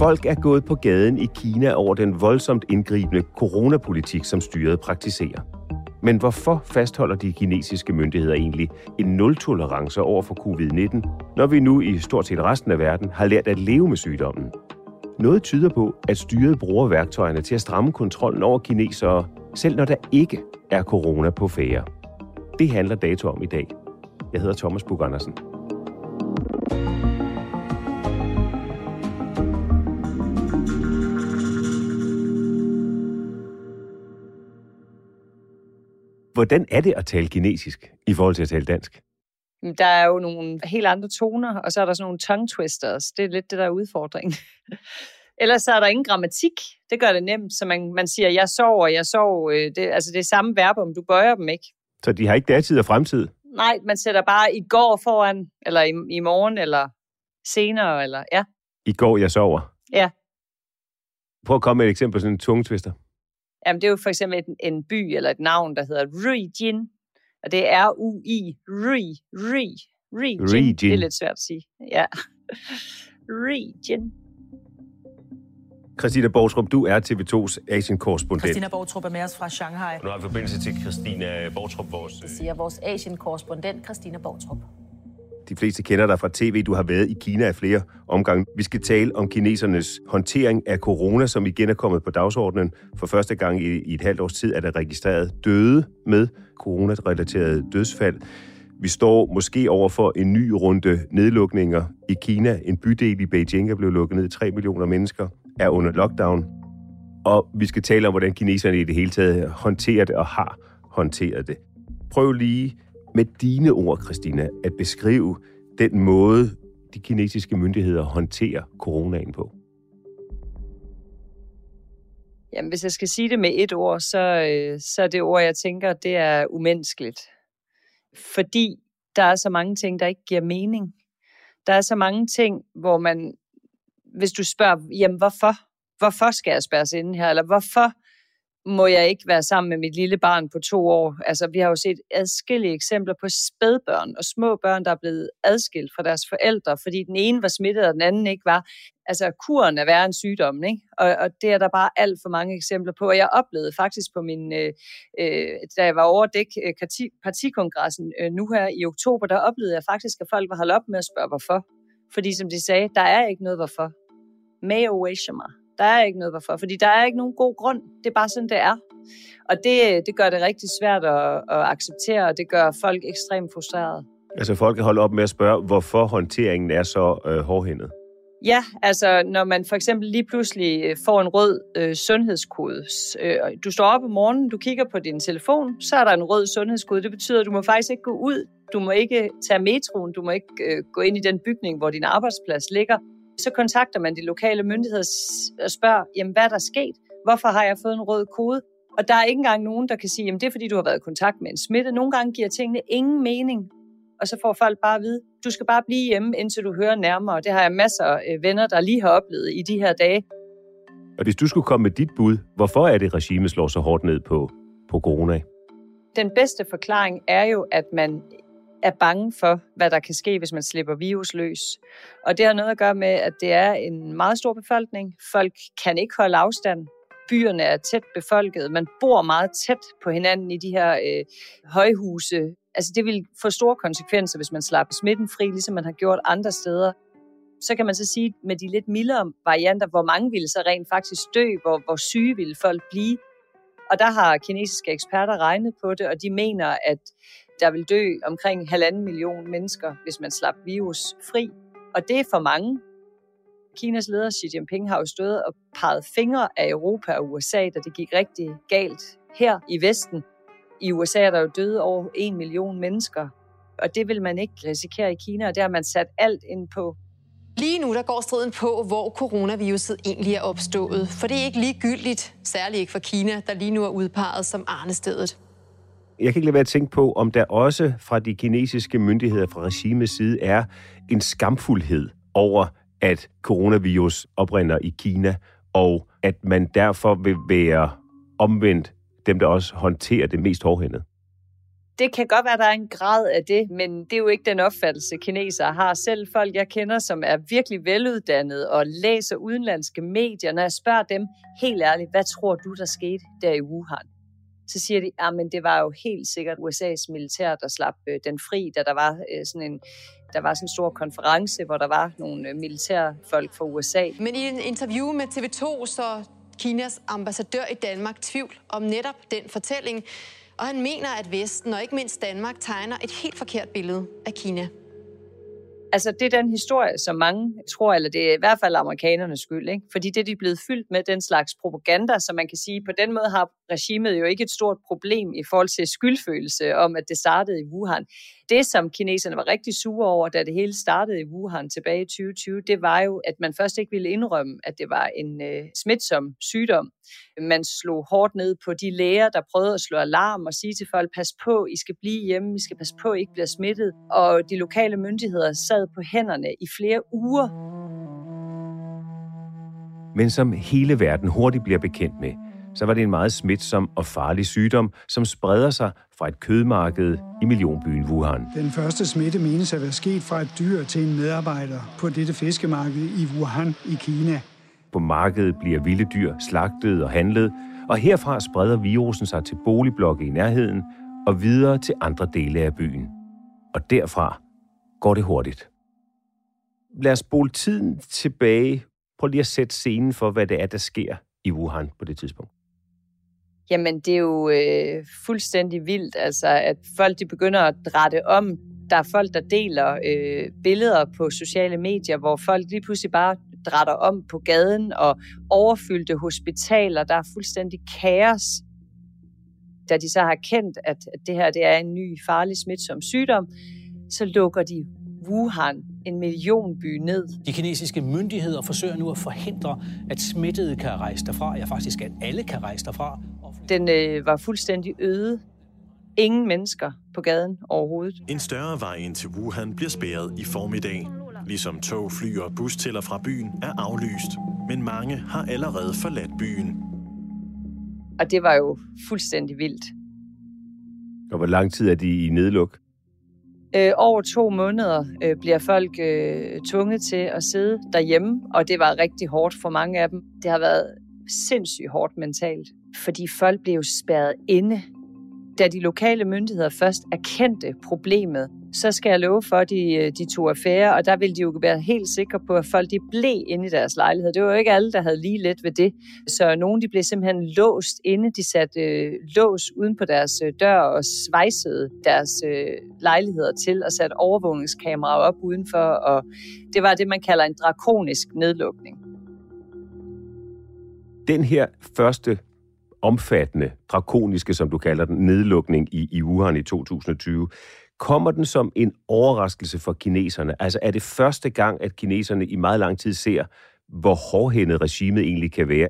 [0.00, 5.40] Folk er gået på gaden i Kina over den voldsomt indgribende coronapolitik, som styret praktiserer.
[6.02, 11.80] Men hvorfor fastholder de kinesiske myndigheder egentlig en nul-tolerance over for covid-19, når vi nu
[11.80, 14.44] i stort set resten af verden har lært at leve med sygdommen?
[15.18, 19.84] Noget tyder på, at styret bruger værktøjerne til at stramme kontrollen over kinesere, selv når
[19.84, 21.84] der ikke er corona på færre.
[22.58, 23.66] Det handler dato om i dag.
[24.32, 25.34] Jeg hedder Thomas Bug Andersen.
[36.34, 39.00] Hvordan er det at tale kinesisk i forhold til at tale dansk?
[39.78, 43.04] Der er jo nogle helt andre toner, og så er der sådan nogle tongue twisters.
[43.04, 44.34] Det er lidt det, der er udfordringen.
[45.42, 46.52] Ellers så er der ingen grammatik.
[46.90, 49.50] Det gør det nemt, så man, man siger, jeg sover, jeg sover.
[49.50, 51.66] Det, altså det er samme verbum, du bøjer dem ikke.
[52.04, 53.28] Så de har ikke datid og fremtid?
[53.56, 56.88] Nej, man sætter bare i går foran, eller i, i morgen, eller
[57.46, 58.44] senere, eller ja.
[58.86, 59.60] I går, jeg sover?
[59.92, 60.10] Ja.
[61.46, 62.92] Prøv at komme med et eksempel på sådan en tongue twister.
[63.66, 66.88] Jamen, det er jo for eksempel en, en by eller et navn, der hedder Ruijin.
[67.44, 68.56] Og det er R-U-I.
[68.68, 69.14] Rui.
[69.42, 69.76] Rui.
[70.12, 70.76] Ruijin.
[70.76, 71.62] Det er lidt svært at sige.
[71.92, 72.04] Ja.
[73.40, 74.12] Ruijin.
[76.00, 78.42] Christina Borgtrup, du er TV2's Asien-korrespondent.
[78.42, 79.98] Christina Borgtrup er med os fra Shanghai.
[80.02, 82.12] Nu har vi forbindelse til Christina Borgtrup, vores...
[82.12, 84.58] Det siger vores Asien-korrespondent Christina Borgtrup.
[85.50, 86.62] De fleste kender dig fra tv.
[86.62, 88.46] Du har været i Kina i flere omgange.
[88.56, 92.72] Vi skal tale om kinesernes håndtering af corona, som igen er kommet på dagsordenen.
[92.96, 96.28] For første gang i, i et halvt års tid er der registreret døde med
[96.60, 98.20] coronarelaterede dødsfald.
[98.80, 102.60] Vi står måske over for en ny runde nedlukninger i Kina.
[102.64, 104.28] En bydel i Beijing er blevet lukket ned.
[104.28, 105.28] 3 millioner mennesker
[105.60, 106.44] er under lockdown.
[107.24, 110.58] Og vi skal tale om, hvordan kineserne i det hele taget håndterer det og har
[110.90, 111.56] håndteret det.
[112.10, 112.76] Prøv lige
[113.14, 115.36] med dine ord, Christina, at beskrive
[115.78, 116.50] den måde,
[116.94, 119.52] de kinesiske myndigheder håndterer coronaen på?
[122.52, 125.42] Jamen, hvis jeg skal sige det med et ord, så, øh, så er det ord,
[125.42, 127.20] jeg tænker, det er umenneskeligt.
[128.34, 128.76] Fordi
[129.16, 130.94] der er så mange ting, der ikke giver mening.
[131.66, 133.34] Der er så mange ting, hvor man,
[134.18, 135.54] hvis du spørger, jamen hvorfor?
[135.98, 137.30] Hvorfor skal jeg spærres inde her?
[137.30, 137.92] Eller hvorfor
[138.66, 141.16] må jeg ikke være sammen med mit lille barn på to år.
[141.26, 145.30] Altså, vi har jo set adskillige eksempler på spædbørn og små børn, der er blevet
[145.44, 148.68] adskilt fra deres forældre, fordi den ene var smittet, og den anden ikke var.
[149.06, 150.82] Altså, kuren er værre end sygdommen, ikke?
[150.98, 153.08] Og, og det er der bare alt for mange eksempler på.
[153.08, 154.72] Og jeg oplevede faktisk på min, øh,
[155.20, 156.74] øh, da jeg var over dæk øh,
[157.24, 160.86] partikongressen øh, nu her i oktober, der oplevede jeg faktisk, at folk var holdt op
[160.88, 161.66] med at spørge, hvorfor.
[162.14, 163.88] Fordi som de sagde, der er ikke noget hvorfor.
[164.66, 165.06] Mayo
[165.40, 165.59] mig.
[165.80, 167.80] Der er ikke noget hvorfor, fordi der er ikke nogen god grund.
[168.02, 168.76] Det er bare sådan, det er.
[169.50, 169.76] Og det,
[170.06, 171.26] det gør det rigtig svært at,
[171.56, 174.04] at acceptere, og det gør folk ekstremt frustrerede.
[174.38, 177.90] Altså folk kan holde op med at spørge, hvorfor håndteringen er så øh, hårdhændet?
[178.44, 182.84] Ja, altså når man for eksempel lige pludselig øh, får en rød øh, sundhedskode.
[183.20, 186.22] Øh, du står op om morgenen, du kigger på din telefon, så er der en
[186.22, 187.02] rød sundhedskode.
[187.02, 188.46] Det betyder, at du må faktisk ikke gå ud.
[188.72, 191.90] Du må ikke tage metroen, du må ikke øh, gå ind i den bygning, hvor
[191.90, 192.98] din arbejdsplads ligger.
[193.44, 195.04] Så kontakter man de lokale myndigheder
[195.64, 196.96] og spørger, jamen hvad er der sket?
[197.24, 198.60] Hvorfor har jeg fået en rød kode?
[198.98, 200.82] Og der er ikke engang nogen, der kan sige, jamen det er fordi, du har
[200.82, 201.92] været i kontakt med en smitte.
[201.92, 203.70] Nogle gange giver tingene ingen mening.
[204.20, 206.94] Og så får folk bare at vide, du skal bare blive hjemme, indtil du hører
[206.94, 207.40] nærmere.
[207.40, 210.24] Det har jeg masser af venner, der lige har oplevet i de her dage.
[211.18, 214.04] Og hvis du skulle komme med dit bud, hvorfor er det, regimet slår så hårdt
[214.04, 214.50] ned på,
[214.90, 215.40] på corona?
[216.16, 218.22] Den bedste forklaring er jo, at man
[218.82, 221.60] er bange for, hvad der kan ske, hvis man slipper virus løs.
[222.26, 225.14] Og det har noget at gøre med, at det er en meget stor befolkning.
[225.32, 225.52] Folk
[225.84, 226.86] kan ikke holde afstand.
[227.28, 228.70] Byerne er tæt befolket.
[228.70, 231.24] Man bor meget tæt på hinanden i de her øh,
[231.64, 232.40] højhuse.
[232.74, 236.18] Altså det vil få store konsekvenser, hvis man slapper smitten fri, ligesom man har gjort
[236.24, 236.92] andre steder.
[237.60, 240.88] Så kan man så sige, med de lidt mildere varianter, hvor mange ville så rent
[240.88, 243.18] faktisk dø, hvor, hvor syge ville folk blive.
[243.90, 246.98] Og der har kinesiske eksperter regnet på det, og de mener, at
[247.60, 251.50] der vil dø omkring halvanden million mennesker, hvis man slap virus fri.
[251.94, 252.80] Og det er for mange.
[253.76, 257.80] Kinas leder Xi Jinping har jo stået og peget fingre af Europa og USA, da
[257.84, 260.22] det gik rigtig galt her i Vesten.
[260.80, 263.28] I USA er der jo døde over en million mennesker,
[263.78, 266.68] og det vil man ikke risikere i Kina, og det har man sat alt ind
[266.74, 266.96] på.
[267.56, 271.08] Lige nu der går striden på, hvor coronaviruset egentlig er opstået.
[271.08, 274.64] For det er ikke ligegyldigt, særligt ikke for Kina, der lige nu er udpeget som
[274.66, 275.38] arnestedet.
[276.20, 279.46] Jeg kan ikke lade være at tænke på, om der også fra de kinesiske myndigheder
[279.46, 280.64] fra regimets side er
[281.10, 282.66] en skamfuldhed over,
[283.00, 285.34] at coronavirus oprinder i Kina,
[285.72, 287.90] og at man derfor vil være
[288.38, 288.92] omvendt
[289.26, 291.02] dem, der også håndterer det mest hårdhændet.
[291.98, 294.28] Det kan godt være, at der er en grad af det, men det er jo
[294.28, 295.94] ikke den opfattelse, kinesere har.
[295.94, 301.02] Selv folk, jeg kender, som er virkelig veluddannede og læser udenlandske medier, når jeg spørger
[301.02, 301.26] dem
[301.60, 304.19] helt ærligt, hvad tror du, der skete der i Wuhan?
[304.72, 308.20] Så siger de, at ah, det var jo helt sikkert USA's militær, der slap øh,
[308.24, 309.80] den fri, da der var øh, sådan en
[310.32, 314.08] der var sådan en stor konference, hvor der var nogle øh, militærfolk fra USA.
[314.20, 316.24] Men i en interview med TV2, så
[316.58, 320.04] Kinas ambassadør i Danmark tvivl om netop den fortælling,
[320.58, 324.34] og han mener, at Vesten og ikke mindst Danmark tegner et helt forkert billede af
[324.34, 324.68] Kina.
[325.92, 329.40] Altså, det er den historie, som mange tror, eller det er i hvert fald amerikanernes
[329.40, 329.82] skyld, ikke?
[329.92, 332.92] fordi det de er blevet fyldt med den slags propaganda, som man kan sige, på
[332.98, 337.04] den måde har regimet jo ikke et stort problem i forhold til skyldfølelse om, at
[337.08, 338.06] det startede i Wuhan
[338.50, 342.04] det, som kineserne var rigtig sure over, da det hele startede i Wuhan tilbage i
[342.04, 345.64] 2020, det var jo, at man først ikke ville indrømme, at det var en øh,
[345.82, 346.92] smitsom sygdom.
[347.40, 350.86] Man slog hårdt ned på de læger, der prøvede at slå alarm og sige til
[350.94, 353.92] folk, pas på, I skal blive hjemme, I skal passe på, I ikke bliver smittet.
[354.10, 357.48] Og de lokale myndigheder sad på hænderne i flere uger.
[360.16, 362.32] Men som hele verden hurtigt bliver bekendt med,
[362.74, 367.18] så var det en meget smitsom og farlig sygdom, som spreder sig fra et kødmarked
[367.42, 368.40] i millionbyen Wuhan.
[368.54, 372.34] Den første smitte menes at være sket fra et dyr til en medarbejder på dette
[372.34, 374.40] fiskemarked i Wuhan i Kina.
[374.92, 377.52] På markedet bliver vilde dyr slagtet og handlet,
[377.88, 380.82] og herfra spreder virusen sig til boligblokke i nærheden
[381.26, 383.08] og videre til andre dele af byen.
[383.74, 384.42] Og derfra
[385.00, 385.70] går det hurtigt.
[387.02, 388.84] Lad os spole tiden tilbage.
[389.18, 392.18] Prøv lige at sætte scenen for, hvad det er, der sker i Wuhan på det
[392.18, 392.52] tidspunkt.
[393.70, 398.56] Jamen, det er jo øh, fuldstændig vildt, altså, at folk de begynder at drætte om.
[398.90, 403.36] Der er folk, der deler øh, billeder på sociale medier, hvor folk lige pludselig bare
[403.66, 405.18] drætter om på gaden og
[405.50, 407.04] overfyldte hospitaler.
[407.04, 408.62] Der er fuldstændig kaos.
[409.88, 413.02] Da de så har kendt, at, at det her det er en ny farlig smitsom
[413.02, 413.48] sygdom,
[414.10, 414.86] så lukker de
[415.28, 417.28] Wuhan, en millionby, ned.
[417.46, 421.56] De kinesiske myndigheder forsøger nu at forhindre, at smittede kan rejse derfra.
[421.56, 423.20] Ja, faktisk at alle kan rejse derfra.
[423.68, 425.40] Den øh, var fuldstændig øde.
[426.16, 428.14] Ingen mennesker på gaden overhovedet.
[428.28, 431.08] En større vej ind til Wuhan bliver spærret i formiddag.
[431.50, 434.32] Ligesom tog, fly og bustiller fra byen er aflyst.
[434.68, 436.82] Men mange har allerede forladt byen.
[438.20, 438.78] Og det var jo
[439.08, 439.84] fuldstændig vildt.
[441.32, 442.78] Og hvor lang tid er de i nedluk?
[443.76, 448.78] Øh, over to måneder øh, bliver folk øh, tvunget til at sidde derhjemme, og det
[448.78, 450.22] var rigtig hårdt for mange af dem.
[450.42, 450.86] Det har været
[451.48, 452.68] sindssygt hårdt mentalt,
[453.04, 454.82] fordi folk blev jo spærret inde.
[455.58, 460.12] Da de lokale myndigheder først erkendte problemet, så skal jeg love for, at de, øh,
[460.18, 462.98] de tog affære, og der ville de jo være helt sikre på, at folk de
[463.10, 464.32] blev inde i deres lejlighed.
[464.32, 465.92] Det var jo ikke alle, der havde lige let ved det.
[466.28, 468.32] Så nogle de blev simpelthen låst inde.
[468.32, 472.66] De satte øh, lås uden på deres øh, dør og svejsede deres øh,
[473.00, 475.78] lejligheder til og satte overvågningskameraer op udenfor.
[475.78, 476.24] Og
[476.72, 478.98] det var det, man kalder en drakonisk nedlukning.
[481.28, 482.38] Den her første
[483.02, 487.48] omfattende, drakoniske, som du kalder den, nedlukning i, i Wuhan i 2020,
[488.00, 490.62] Kommer den som en overraskelse for kineserne?
[490.62, 493.44] Altså er det første gang, at kineserne i meget lang tid ser,
[493.88, 495.88] hvor hårdhændet regimet egentlig kan være?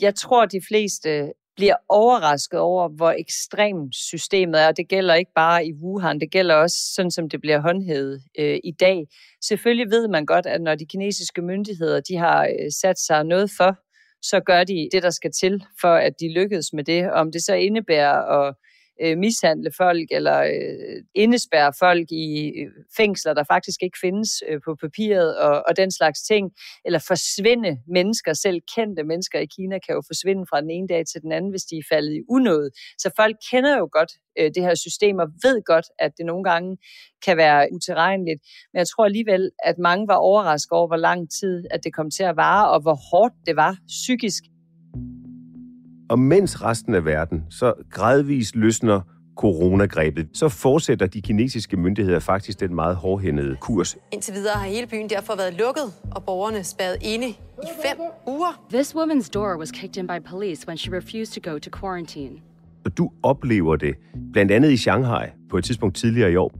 [0.00, 4.72] Jeg tror, de fleste bliver overrasket over, hvor ekstremt systemet er.
[4.72, 8.58] Det gælder ikke bare i Wuhan, det gælder også sådan, som det bliver håndhævet øh,
[8.64, 9.06] i dag.
[9.44, 13.50] Selvfølgelig ved man godt, at når de kinesiske myndigheder de har øh, sat sig noget
[13.56, 13.76] for,
[14.22, 17.10] så gør de det, der skal til, for at de lykkes med det.
[17.12, 18.54] Om det så indebærer at
[19.02, 24.60] øh, mishandle folk eller øh, indespærre folk i øh, fængsler, der faktisk ikke findes øh,
[24.64, 26.52] på papiret og, og den slags ting,
[26.84, 31.06] eller forsvinde mennesker, selv kendte mennesker i Kina kan jo forsvinde fra den ene dag
[31.06, 32.70] til den anden, hvis de er faldet i unåde.
[32.98, 36.44] Så folk kender jo godt øh, det her system og ved godt, at det nogle
[36.44, 36.76] gange
[37.24, 38.40] kan være uterrenligt.
[38.72, 42.10] Men jeg tror alligevel, at mange var overrasket over, hvor lang tid at det kom
[42.10, 44.42] til at vare, og hvor hårdt det var psykisk.
[46.08, 49.00] Og mens resten af verden så gradvist løsner
[49.36, 53.96] coronagrebet, så fortsætter de kinesiske myndigheder faktisk den meget hårdhændede kurs.
[54.12, 58.66] Indtil videre har hele byen derfor været lukket, og borgerne spadet inde i fem uger.
[58.72, 62.34] This woman's door was kicked in by police when she refused to go to quarantine.
[62.84, 63.94] Og du oplever det,
[64.32, 66.52] blandt andet i Shanghai, på et tidspunkt tidligere i år.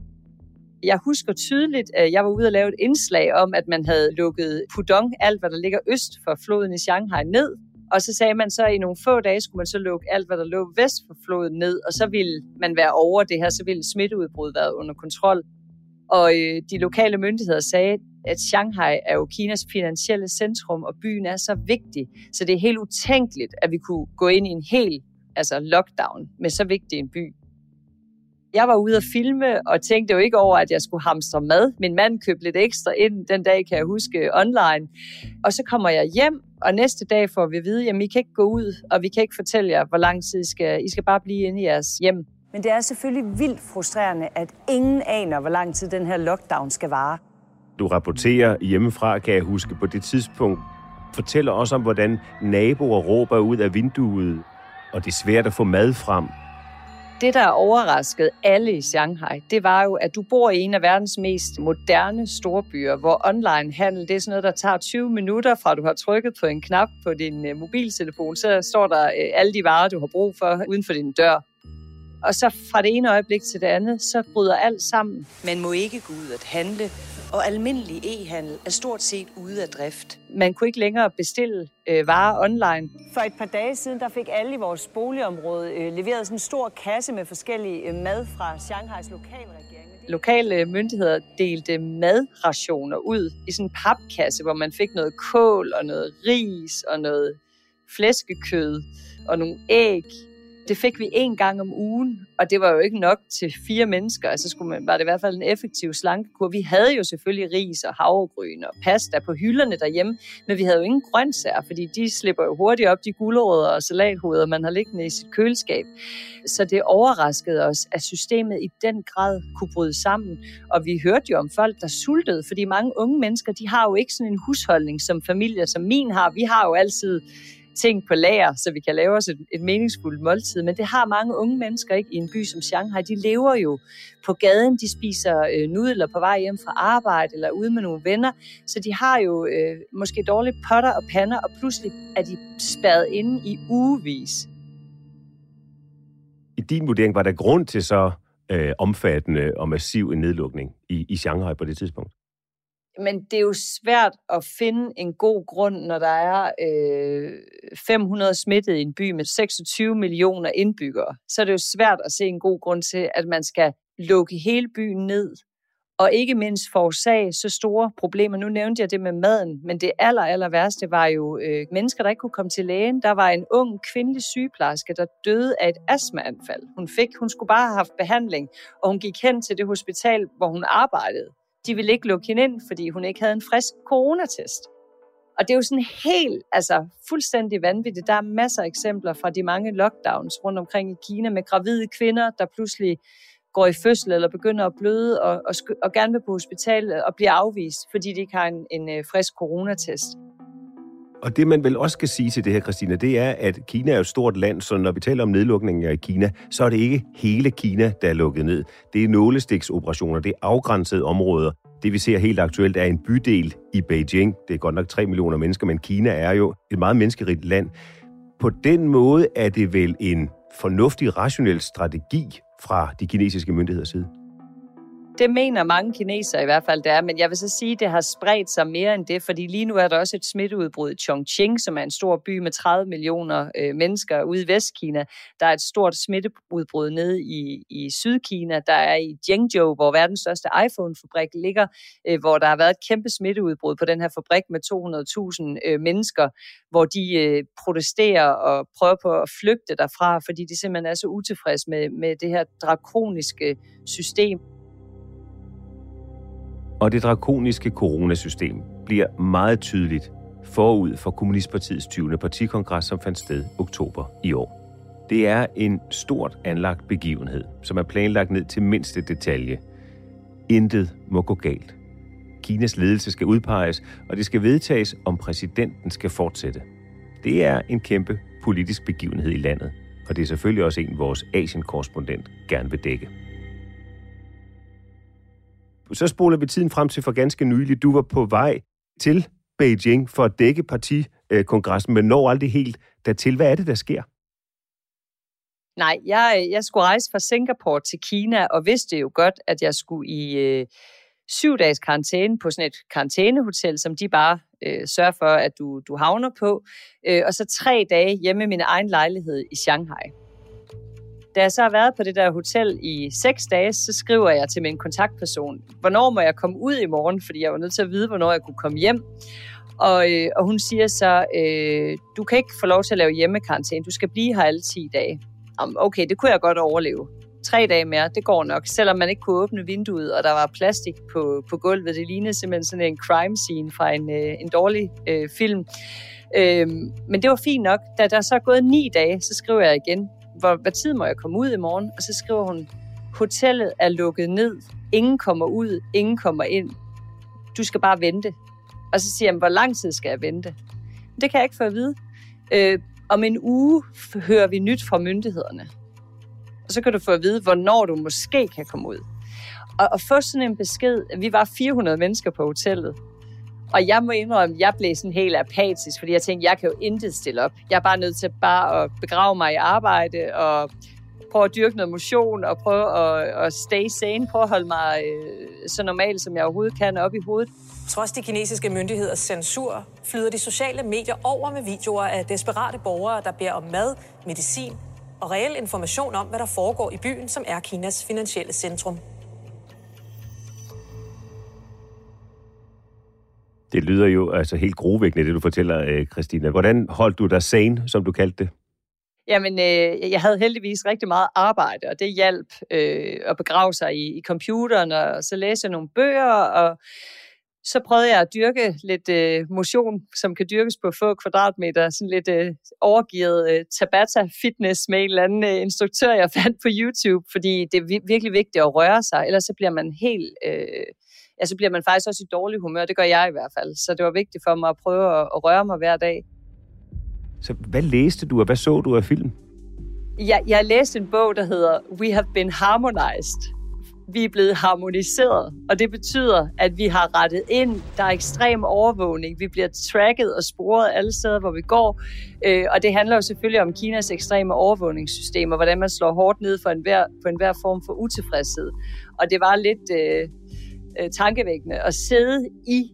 [0.83, 4.15] Jeg husker tydeligt, at jeg var ude og lave et indslag om, at man havde
[4.15, 7.55] lukket Pudong, alt hvad der ligger øst for floden i Shanghai, ned.
[7.93, 10.27] Og så sagde man så, at i nogle få dage skulle man så lukke alt,
[10.27, 13.49] hvad der lå vest for floden ned, og så ville man være over det her,
[13.49, 15.41] så ville smitteudbruddet være under kontrol.
[16.11, 21.25] Og øh, de lokale myndigheder sagde, at Shanghai er jo Kinas finansielle centrum, og byen
[21.25, 24.63] er så vigtig, så det er helt utænkeligt, at vi kunne gå ind i en
[24.71, 25.01] hel
[25.35, 27.33] altså lockdown med så vigtig en by.
[28.53, 31.73] Jeg var ude at filme og tænkte jo ikke over, at jeg skulle hamstre mad.
[31.79, 34.83] Min mand købte lidt ekstra ind den dag, kan jeg huske, online.
[35.45, 38.19] Og så kommer jeg hjem, og næste dag får vi at vide, at I kan
[38.19, 40.85] ikke gå ud, og vi kan ikke fortælle jer, hvor lang tid I skal.
[40.85, 42.25] I skal bare blive inde i jeres hjem.
[42.53, 46.69] Men det er selvfølgelig vildt frustrerende, at ingen aner, hvor lang tid den her lockdown
[46.69, 47.17] skal vare.
[47.79, 50.59] Du rapporterer hjemmefra, kan jeg huske, på det tidspunkt.
[51.15, 54.43] Fortæller også om, hvordan naboer råber ud af vinduet,
[54.93, 56.25] og det er svært at få mad frem.
[57.21, 60.81] Det, der overraskede alle i Shanghai, det var jo, at du bor i en af
[60.81, 65.55] verdens mest moderne storbyer, hvor online handel, det er sådan noget, der tager 20 minutter
[65.55, 69.31] fra du har trykket på en knap på din øh, mobiltelefon, så står der øh,
[69.33, 71.39] alle de varer, du har brug for uden for din dør.
[72.23, 75.27] Og så fra det ene øjeblik til det andet, så bryder alt sammen.
[75.45, 76.89] Man må ikke gå ud at handle,
[77.33, 80.19] og almindelig e-handel er stort set ude af drift.
[80.29, 82.89] Man kunne ikke længere bestille øh, varer online.
[83.13, 86.39] For et par dage siden, der fik alle i vores boligområde øh, leveret sådan en
[86.39, 89.87] stor kasse med forskellige øh, mad fra Shanghais lokalregering.
[90.09, 95.85] Lokale myndigheder delte madrationer ud i sådan en papkasse, hvor man fik noget kål og
[95.85, 97.39] noget ris og noget
[97.95, 98.81] flæskekød
[99.27, 100.05] og nogle æg
[100.67, 103.85] det fik vi en gang om ugen, og det var jo ikke nok til fire
[103.85, 104.29] mennesker.
[104.29, 106.49] Altså skulle man, var det i hvert fald en effektiv slankekur.
[106.49, 110.77] Vi havde jo selvfølgelig ris og havregryn og pasta på hylderne derhjemme, men vi havde
[110.77, 114.71] jo ingen grøntsager, fordi de slipper jo hurtigt op, de gulerødder og salathoveder, man har
[114.71, 115.85] liggende i sit køleskab.
[116.45, 120.37] Så det overraskede os, at systemet i den grad kunne bryde sammen.
[120.73, 123.95] Og vi hørte jo om folk, der sultede, fordi mange unge mennesker, de har jo
[123.95, 126.29] ikke sådan en husholdning som familie, som min har.
[126.29, 127.21] Vi har jo altid
[127.81, 130.63] ting på lager, så vi kan lave os et, et meningsfuldt måltid.
[130.63, 133.01] Men det har mange unge mennesker ikke i en by som Shanghai.
[133.01, 133.79] De lever jo
[134.25, 138.01] på gaden, de spiser øh, nudler på vej hjem fra arbejde eller ude med nogle
[138.03, 138.31] venner.
[138.67, 143.07] Så de har jo øh, måske dårlige potter og pander, og pludselig er de spadet
[143.11, 144.47] inde i ugevis.
[146.57, 148.11] I din vurdering, var der grund til så
[148.51, 152.16] øh, omfattende og massiv en nedlukning i, i Shanghai på det tidspunkt?
[152.99, 157.31] Men det er jo svært at finde en god grund, når der er øh,
[157.87, 161.15] 500 smittede i en by med 26 millioner indbyggere.
[161.27, 164.37] Så er det jo svært at se en god grund til, at man skal lukke
[164.37, 165.35] hele byen ned,
[165.99, 168.37] og ikke mindst forårsage så store problemer.
[168.37, 172.03] Nu nævnte jeg det med maden, men det aller, aller værste var jo øh, mennesker,
[172.03, 173.01] der ikke kunne komme til lægen.
[173.01, 176.63] Der var en ung kvindelig sygeplejerske, der døde af et astmaanfald.
[176.77, 178.49] Hun fik, hun skulle bare have haft behandling,
[178.83, 181.29] og hun gik hen til det hospital, hvor hun arbejdede
[181.67, 184.63] de ville ikke lukke hende ind, fordi hun ikke havde en frisk coronatest.
[185.39, 188.07] Og det er jo sådan helt, altså fuldstændig vanvittigt.
[188.07, 191.87] Der er masser af eksempler fra de mange lockdowns rundt omkring i Kina med gravide
[191.97, 192.97] kvinder, der pludselig
[193.53, 197.15] går i fødsel eller begynder at bløde og, og, og gerne vil på hospitalet og
[197.15, 200.09] bliver afvist, fordi de ikke har en, en øh, frisk coronatest.
[201.23, 203.91] Og det, man vel også skal sige til det her, Christina, det er, at Kina
[203.91, 206.77] er et stort land, så når vi taler om nedlukninger i Kina, så er det
[206.77, 208.63] ikke hele Kina, der er lukket ned.
[208.93, 211.51] Det er nålestiksoperationer, det er afgrænsede områder.
[211.83, 214.35] Det vi ser helt aktuelt er en bydel i Beijing.
[214.47, 217.69] Det er godt nok 3 millioner mennesker, men Kina er jo et meget menneskerigt land.
[218.39, 220.29] På den måde er det vel en
[220.61, 224.16] fornuftig, rationel strategi fra de kinesiske myndigheders side?
[225.17, 227.01] Det mener mange kinesere i hvert fald, det er.
[227.01, 229.65] Men jeg vil så sige, at det har spredt sig mere end det, fordi lige
[229.65, 232.85] nu er der også et smitteudbrud i Chongqing, som er en stor by med 30
[232.85, 235.05] millioner øh, mennesker ude i Vestkina.
[235.39, 238.59] Der er et stort smitteudbrud nede i, i Sydkina.
[238.67, 241.67] Der er i Zhengzhou, hvor verdens største iPhone-fabrik ligger,
[242.07, 244.59] øh, hvor der har været et kæmpe smitteudbrud på den her fabrik med
[245.65, 246.29] 200.000 øh, mennesker,
[246.69, 251.07] hvor de øh, protesterer og prøver på at flygte derfra, fordi de simpelthen er så
[251.07, 254.56] utilfredse med, med det her drakoniske system.
[256.79, 260.11] Og det drakoniske coronasystem bliver meget tydeligt
[260.43, 262.17] forud for Kommunistpartiets 20.
[262.17, 264.63] partikongres, som fandt sted oktober i år.
[265.09, 269.57] Det er en stort anlagt begivenhed, som er planlagt ned til mindste detalje.
[270.49, 271.75] Intet må gå galt.
[272.43, 276.61] Kinas ledelse skal udpeges, og det skal vedtages, om præsidenten skal fortsætte.
[277.23, 279.71] Det er en kæmpe politisk begivenhed i landet,
[280.09, 283.09] og det er selvfølgelig også en, vores Asien-korrespondent gerne vil dække.
[285.93, 287.81] Så spoler vi tiden frem til for ganske nylig.
[287.81, 288.59] Du var på vej
[288.99, 289.27] til
[289.57, 293.35] Beijing for at dække partikongressen, men når aldrig helt dertil.
[293.35, 294.03] Hvad er det, der sker?
[295.79, 299.73] Nej, jeg, jeg skulle rejse fra Singapore til Kina, og vidste jo godt, at jeg
[299.73, 300.65] skulle i øh,
[301.27, 305.81] syv dages karantæne på sådan et karantænehotel, som de bare øh, sørger for, at du,
[305.87, 306.63] du havner på,
[307.07, 310.26] øh, og så tre dage hjemme i min egen lejlighed i Shanghai.
[311.37, 314.49] Da jeg så har været på det der hotel i seks dage, så skriver jeg
[314.49, 317.81] til min kontaktperson, hvornår må jeg komme ud i morgen, fordi jeg var nødt til
[317.81, 319.03] at vide, hvornår jeg kunne komme hjem.
[319.79, 323.11] Og, øh, og hun siger så, øh, du kan ikke få lov til at lave
[323.11, 325.19] hjemmekarantæne, du skal blive her alle 10 dage.
[325.75, 327.07] Okay, det kunne jeg godt overleve.
[327.43, 330.51] Tre dage mere, det går nok, selvom man ikke kunne åbne vinduet, og der var
[330.53, 331.95] plastik på, på gulvet.
[331.95, 335.65] Det lignede simpelthen sådan en crime scene fra en, øh, en dårlig øh, film.
[336.37, 336.67] Øh,
[337.09, 337.79] men det var fint nok.
[337.97, 341.05] Da der så er gået ni dage, så skriver jeg igen, hvor, hvad tid må
[341.05, 341.91] jeg komme ud i morgen?
[341.97, 342.69] Og så skriver hun,
[343.13, 344.57] hotellet er lukket ned.
[344.91, 346.69] Ingen kommer ud, ingen kommer ind.
[347.57, 348.33] Du skal bare vente.
[348.93, 350.55] Og så siger jeg, hvor lang tid skal jeg vente?
[351.21, 351.95] Det kan jeg ikke få at vide.
[352.53, 352.79] Øh,
[353.09, 353.83] om en uge
[354.15, 355.69] hører vi nyt fra myndighederne.
[356.63, 358.97] Og så kan du få at vide, hvornår du måske kan komme ud.
[359.79, 362.95] Og at få sådan en besked, vi var 400 mennesker på hotellet,
[363.73, 366.69] og jeg må indrømme, at jeg blev sådan helt apatisk, fordi jeg tænkte, jeg kan
[366.69, 367.51] jo intet stille op.
[367.69, 370.69] Jeg er bare nødt til bare at begrave mig i arbejde og
[371.31, 375.03] prøve at dyrke noget motion og prøve at, at stay sane, prøve at holde mig
[375.05, 377.49] øh, så normal, som jeg overhovedet kan op i hovedet.
[377.89, 383.21] Trods de kinesiske myndigheders censur, flyder de sociale medier over med videoer af desperate borgere,
[383.23, 383.95] der beder om mad,
[384.25, 384.73] medicin
[385.19, 388.99] og reel information om, hvad der foregår i byen, som er Kinas finansielle centrum.
[393.71, 396.49] Det lyder jo altså helt grovækkende, det du fortæller, øh, Christina.
[396.49, 398.49] Hvordan holdt du dig sane, som du kaldte det?
[399.27, 403.95] Jamen, øh, jeg havde heldigvis rigtig meget arbejde, og det hjalp øh, at begrave sig
[403.95, 406.77] i, i computeren, og så læse jeg nogle bøger, og
[407.63, 412.09] så prøvede jeg at dyrke lidt øh, motion, som kan dyrkes på få kvadratmeter, sådan
[412.09, 417.25] lidt øh, overgivet øh, Tabata-fitness med en eller anden øh, instruktør, jeg fandt på YouTube,
[417.31, 420.33] fordi det er virkelig vigtigt at røre sig, ellers så bliver man helt...
[420.45, 420.87] Øh,
[421.41, 422.85] ja, så bliver man faktisk også i dårlig humør.
[422.85, 423.75] Det gør jeg i hvert fald.
[423.75, 426.25] Så det var vigtigt for mig at prøve at, at røre mig hver dag.
[427.41, 429.31] Så hvad læste du, og hvad så du af film?
[430.19, 433.53] Jeg, jeg læste en bog, der hedder We Have Been Harmonized.
[434.13, 437.81] Vi er blevet harmoniseret, og det betyder, at vi har rettet ind.
[437.97, 439.39] Der er ekstrem overvågning.
[439.39, 442.01] Vi bliver tracket og sporet alle steder, hvor vi går.
[442.45, 446.57] Øh, og det handler jo selvfølgelig om Kinas ekstreme overvågningssystemer, hvordan man slår hårdt ned
[446.63, 448.69] for enhver, på enhver form for utilfredshed.
[449.19, 449.85] Og det var lidt...
[449.91, 450.29] Øh,
[450.99, 452.91] øh, tankevækkende at sidde i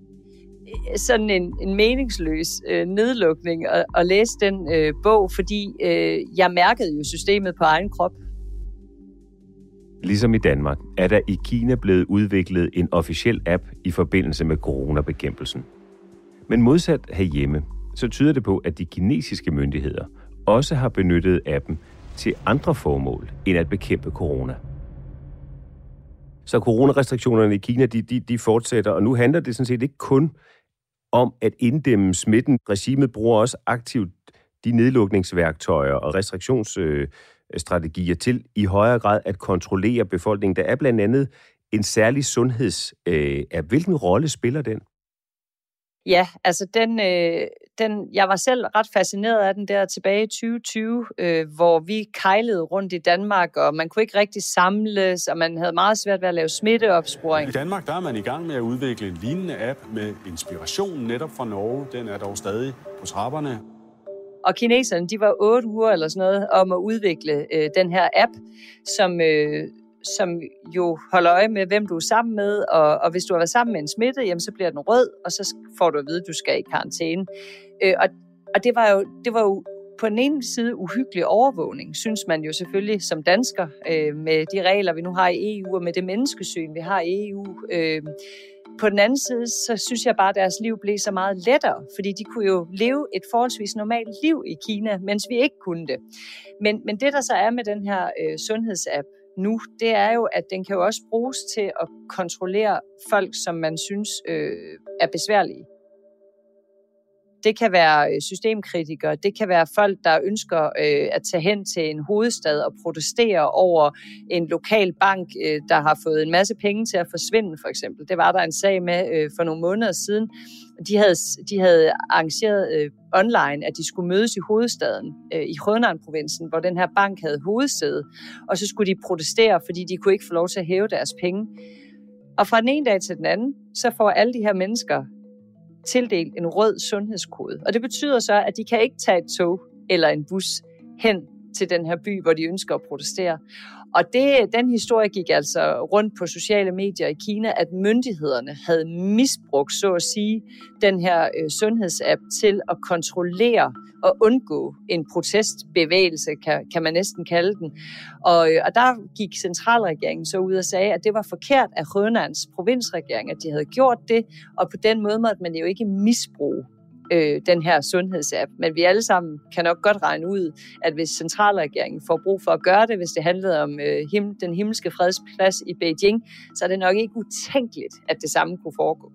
[0.91, 6.19] øh, sådan en, en meningsløs øh, nedlukning og, og læse den øh, bog, fordi øh,
[6.37, 8.11] jeg mærkede jo systemet på egen krop.
[10.03, 14.57] Ligesom i Danmark er der i Kina blevet udviklet en officiel app i forbindelse med
[14.57, 15.65] coronabekæmpelsen.
[16.47, 17.63] Men modsat herhjemme,
[17.95, 20.05] så tyder det på, at de kinesiske myndigheder
[20.45, 21.79] også har benyttet appen
[22.15, 24.55] til andre formål end at bekæmpe corona.
[26.45, 29.97] Så coronarestriktionerne i Kina, de, de, de fortsætter, og nu handler det sådan set ikke
[29.97, 30.31] kun
[31.11, 32.59] om at inddæmme smitten.
[32.69, 34.11] Regimet bruger også aktivt
[34.65, 40.55] de nedlukningsværktøjer og restriktionsstrategier til i højere grad at kontrollere befolkningen.
[40.55, 41.29] Der er blandt andet
[41.71, 44.81] en særlig sundheds Øh, hvilken rolle spiller den?
[46.05, 50.27] Ja, altså den, øh, den, jeg var selv ret fascineret af den der tilbage i
[50.27, 55.37] 2020, øh, hvor vi kejlede rundt i Danmark, og man kunne ikke rigtig samles, og
[55.37, 57.49] man havde meget svært ved at lave smitteopsporing.
[57.49, 60.99] I Danmark der er man i gang med at udvikle en lignende app med inspiration
[60.99, 61.87] netop fra Norge.
[61.91, 63.59] Den er dog stadig på trapperne.
[64.45, 68.09] Og kineserne, de var otte uger eller sådan noget om at udvikle øh, den her
[68.15, 68.31] app,
[68.97, 69.67] som, øh,
[70.17, 70.41] som
[70.75, 73.49] jo holder øje med, hvem du er sammen med, og, og hvis du har været
[73.49, 76.17] sammen med en smitte, jamen, så bliver den rød, og så får du at vide,
[76.17, 77.25] at du skal i karantæne.
[77.83, 78.07] Øh, og,
[78.55, 79.63] og det var jo, det var jo
[79.99, 84.69] på den ene side uhyggelig overvågning, synes man jo selvfølgelig som dansker, øh, med de
[84.69, 87.45] regler, vi nu har i EU, og med det menneskesyn, vi har i EU.
[87.71, 88.01] Øh,
[88.79, 91.85] på den anden side, så synes jeg bare, at deres liv blev så meget lettere,
[91.97, 95.87] fordi de kunne jo leve et forholdsvis normalt liv i Kina, mens vi ikke kunne
[95.87, 95.97] det.
[96.61, 100.23] Men, men det, der så er med den her øh, sundhedsapp nu, det er jo,
[100.23, 105.07] at den kan jo også bruges til at kontrollere folk, som man synes øh, er
[105.07, 105.65] besværlige.
[107.43, 111.65] Det kan være øh, systemkritikere, det kan være folk, der ønsker øh, at tage hen
[111.65, 113.91] til en hovedstad og protestere over
[114.31, 118.07] en lokal bank, øh, der har fået en masse penge til at forsvinde, for eksempel.
[118.09, 120.29] Det var der en sag med øh, for nogle måneder siden.
[120.87, 121.15] De havde,
[121.49, 126.59] de havde arrangeret øh, online, at de skulle mødes i hovedstaden, øh, i Henan-provincen, hvor
[126.59, 128.03] den her bank havde hovedsæde,
[128.49, 131.13] og så skulle de protestere, fordi de kunne ikke få lov til at hæve deres
[131.21, 131.47] penge.
[132.37, 135.03] Og fra den ene dag til den anden, så får alle de her mennesker
[135.87, 137.59] tildelt en rød sundhedskode.
[137.65, 140.45] Og det betyder så, at de kan ikke tage et tog eller en bus
[140.99, 141.21] hen
[141.57, 143.37] til den her by, hvor de ønsker at protestere.
[143.95, 148.85] Og det, den historie gik altså rundt på sociale medier i Kina, at myndighederne havde
[148.89, 150.41] misbrugt, så at sige,
[150.81, 157.25] den her øh, sundhedsapp til at kontrollere og undgå en protestbevægelse, kan, kan man næsten
[157.25, 157.71] kalde den.
[158.25, 161.95] Og, øh, og der gik centralregeringen så ud og sagde, at det var forkert af
[161.95, 164.25] Rønlands provinsregering, at de havde gjort det,
[164.57, 166.63] og på den måde måtte man jo ikke misbruge
[167.13, 168.51] øh, den her sundhedsapp.
[168.59, 170.51] Men vi alle sammen kan nok godt regne ud,
[170.83, 174.35] at hvis centralregeringen får brug for at gøre det, hvis det handlede om øh, him,
[174.41, 176.23] den himmelske fredsplads i Beijing,
[176.55, 179.11] så er det nok ikke utænkeligt, at det samme kunne foregå.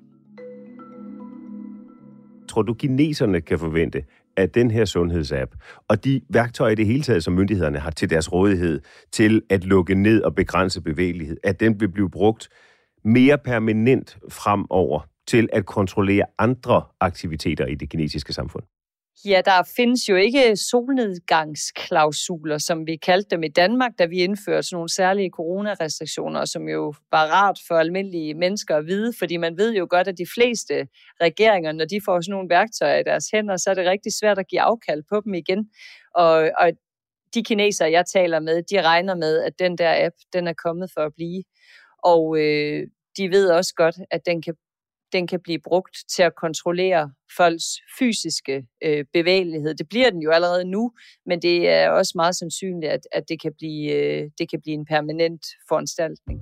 [2.48, 4.04] Tror du, kineserne kan forvente,
[4.36, 5.54] at den her sundhedsapp
[5.88, 8.80] og de værktøjer i det hele taget, som myndighederne har til deres rådighed
[9.12, 12.48] til at lukke ned og begrænse bevægelighed, at den vil blive brugt
[13.04, 18.64] mere permanent fremover til at kontrollere andre aktiviteter i det kinesiske samfund?
[19.24, 24.62] Ja, der findes jo ikke solnedgangsklausuler, som vi kaldte dem i Danmark, da vi indførte
[24.62, 29.58] sådan nogle særlige coronarestriktioner, som jo var rart for almindelige mennesker at vide, fordi man
[29.58, 30.86] ved jo godt, at de fleste
[31.20, 34.38] regeringer, når de får sådan nogle værktøjer i deres hænder, så er det rigtig svært
[34.38, 35.70] at give afkald på dem igen.
[36.14, 36.70] Og, og
[37.34, 40.90] de kinesere, jeg taler med, de regner med, at den der app, den er kommet
[40.94, 41.42] for at blive.
[42.04, 42.86] Og øh,
[43.16, 44.54] de ved også godt, at den kan
[45.12, 47.64] den kan blive brugt til at kontrollere folks
[47.98, 49.74] fysiske øh, bevægelighed.
[49.74, 50.92] Det bliver den jo allerede nu,
[51.26, 54.74] men det er også meget sandsynligt, at, at det, kan blive, øh, det kan blive
[54.74, 56.40] en permanent foranstaltning.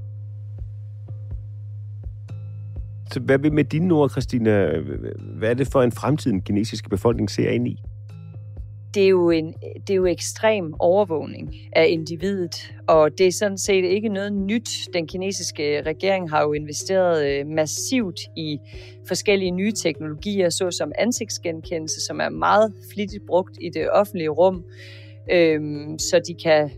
[3.12, 4.79] Så hvad vil med dine ord, Christina?
[5.38, 7.76] Hvad er det for en fremtid, den kinesiske befolkning ser ind i?
[8.96, 9.54] Det er, jo en,
[9.87, 14.68] det er jo ekstrem overvågning af individet, og det er sådan set ikke noget nyt.
[14.94, 18.59] Den kinesiske regering har jo investeret øh, massivt i
[19.09, 24.64] forskellige nye teknologier, såsom ansigtsgenkendelse, som er meget flittigt brugt i det offentlige rum,
[25.32, 26.70] øhm, så de kan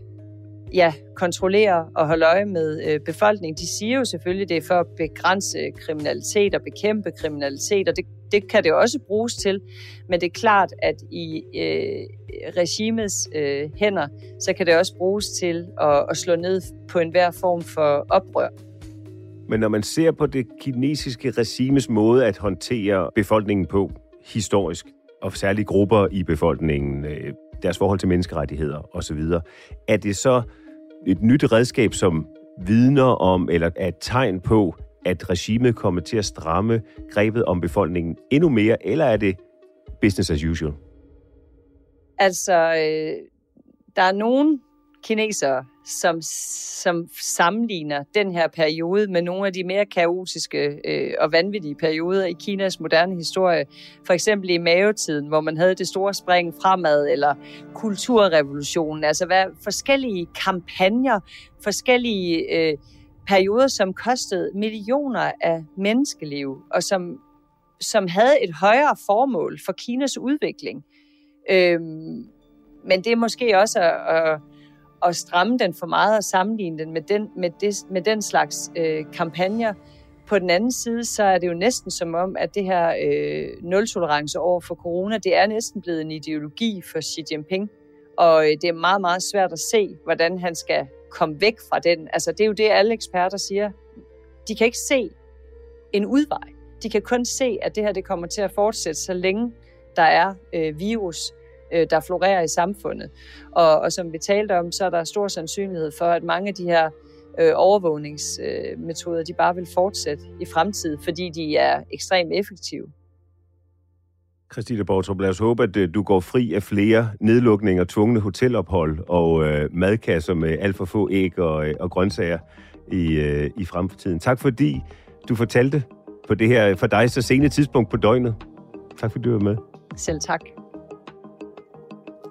[0.73, 3.57] ja, kontrollere og holde øje med øh, befolkningen.
[3.57, 8.05] De siger jo selvfølgelig, det er for at begrænse kriminalitet og bekæmpe kriminalitet, og det
[8.31, 9.61] det kan det også bruges til,
[10.09, 12.05] men det er klart, at i øh,
[12.57, 14.07] regimets øh, hænder,
[14.39, 18.49] så kan det også bruges til at, at slå ned på enhver form for oprør.
[19.49, 23.91] Men når man ser på det kinesiske regimes måde at håndtere befolkningen på
[24.25, 24.85] historisk,
[25.21, 29.21] og særlige grupper i befolkningen, øh, deres forhold til menneskerettigheder osv.,
[29.87, 30.41] er det så
[31.07, 32.27] et nyt redskab, som
[32.65, 36.81] vidner om, eller er et tegn på, at regimet kommer til at stramme
[37.11, 39.35] grebet om befolkningen endnu mere, eller er det
[40.01, 40.73] business as usual?
[42.17, 43.15] Altså, øh,
[43.95, 44.61] der er nogen
[45.03, 46.21] kinesere, som,
[46.83, 52.25] som sammenligner den her periode med nogle af de mere kaotiske øh, og vanvittige perioder
[52.25, 53.65] i Kinas moderne historie.
[54.05, 57.35] For eksempel i mavetiden, hvor man havde det store spring fremad, eller
[57.73, 59.03] kulturrevolutionen.
[59.03, 61.19] Altså hvad, forskellige kampagner,
[61.63, 62.55] forskellige...
[62.55, 62.77] Øh,
[63.29, 67.19] perioder, som kostede millioner af menneskeliv, og som,
[67.81, 70.85] som havde et højere formål for Kinas udvikling.
[71.51, 72.27] Øhm,
[72.83, 74.39] men det er måske også at, at,
[75.05, 78.71] at stramme den for meget og sammenligne den med den, med det, med den slags
[78.75, 79.73] øh, kampagner.
[80.27, 83.63] På den anden side, så er det jo næsten som om, at det her øh,
[83.63, 87.69] nul-tolerance over for corona, det er næsten blevet en ideologi for Xi Jinping.
[88.17, 91.79] Og øh, det er meget, meget svært at se, hvordan han skal komme væk fra
[91.79, 92.07] den.
[92.13, 93.71] Altså, det er jo det, alle eksperter siger.
[94.47, 95.09] De kan ikke se
[95.93, 96.53] en udvej.
[96.83, 99.53] De kan kun se, at det her det kommer til at fortsætte, så længe
[99.95, 101.33] der er øh, virus,
[101.73, 103.11] øh, der florerer i samfundet.
[103.51, 106.55] Og, og som vi talte om, så er der stor sandsynlighed for, at mange af
[106.55, 106.89] de her
[107.39, 112.87] øh, overvågningsmetoder, øh, de bare vil fortsætte i fremtiden, fordi de er ekstremt effektive.
[114.59, 118.99] Christine Bortrup, lad os håbe, at øh, du går fri af flere nedlukninger, tvungne hotelophold
[119.09, 122.37] og øh, madkasser med alt for få æg og, øh, og grøntsager
[122.91, 124.19] i, øh, i fremtiden.
[124.19, 124.81] Tak fordi
[125.29, 125.83] du fortalte
[126.27, 128.35] på det her for dig så sene tidspunkt på døgnet.
[128.97, 129.55] Tak fordi du var med.
[129.95, 130.41] Selv tak.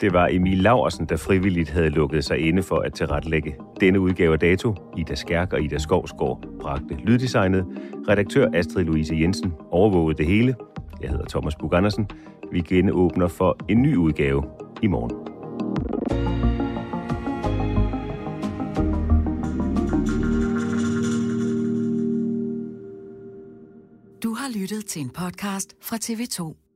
[0.00, 4.32] Det var Emil Laversen, der frivilligt havde lukket sig inde for at tilrettelægge denne udgave
[4.32, 4.74] af Dato.
[4.96, 7.66] Ida Skærk og Ida Skovsgaard bragte lyddesignet.
[8.08, 10.54] Redaktør Astrid Louise Jensen overvågede det hele.
[11.00, 12.10] Jeg hedder Thomas Bug Andersen.
[12.52, 14.44] Vi genåbner for en ny udgave
[14.82, 15.28] i morgen.
[24.22, 26.67] Du har lyttet til en podcast fra TV2.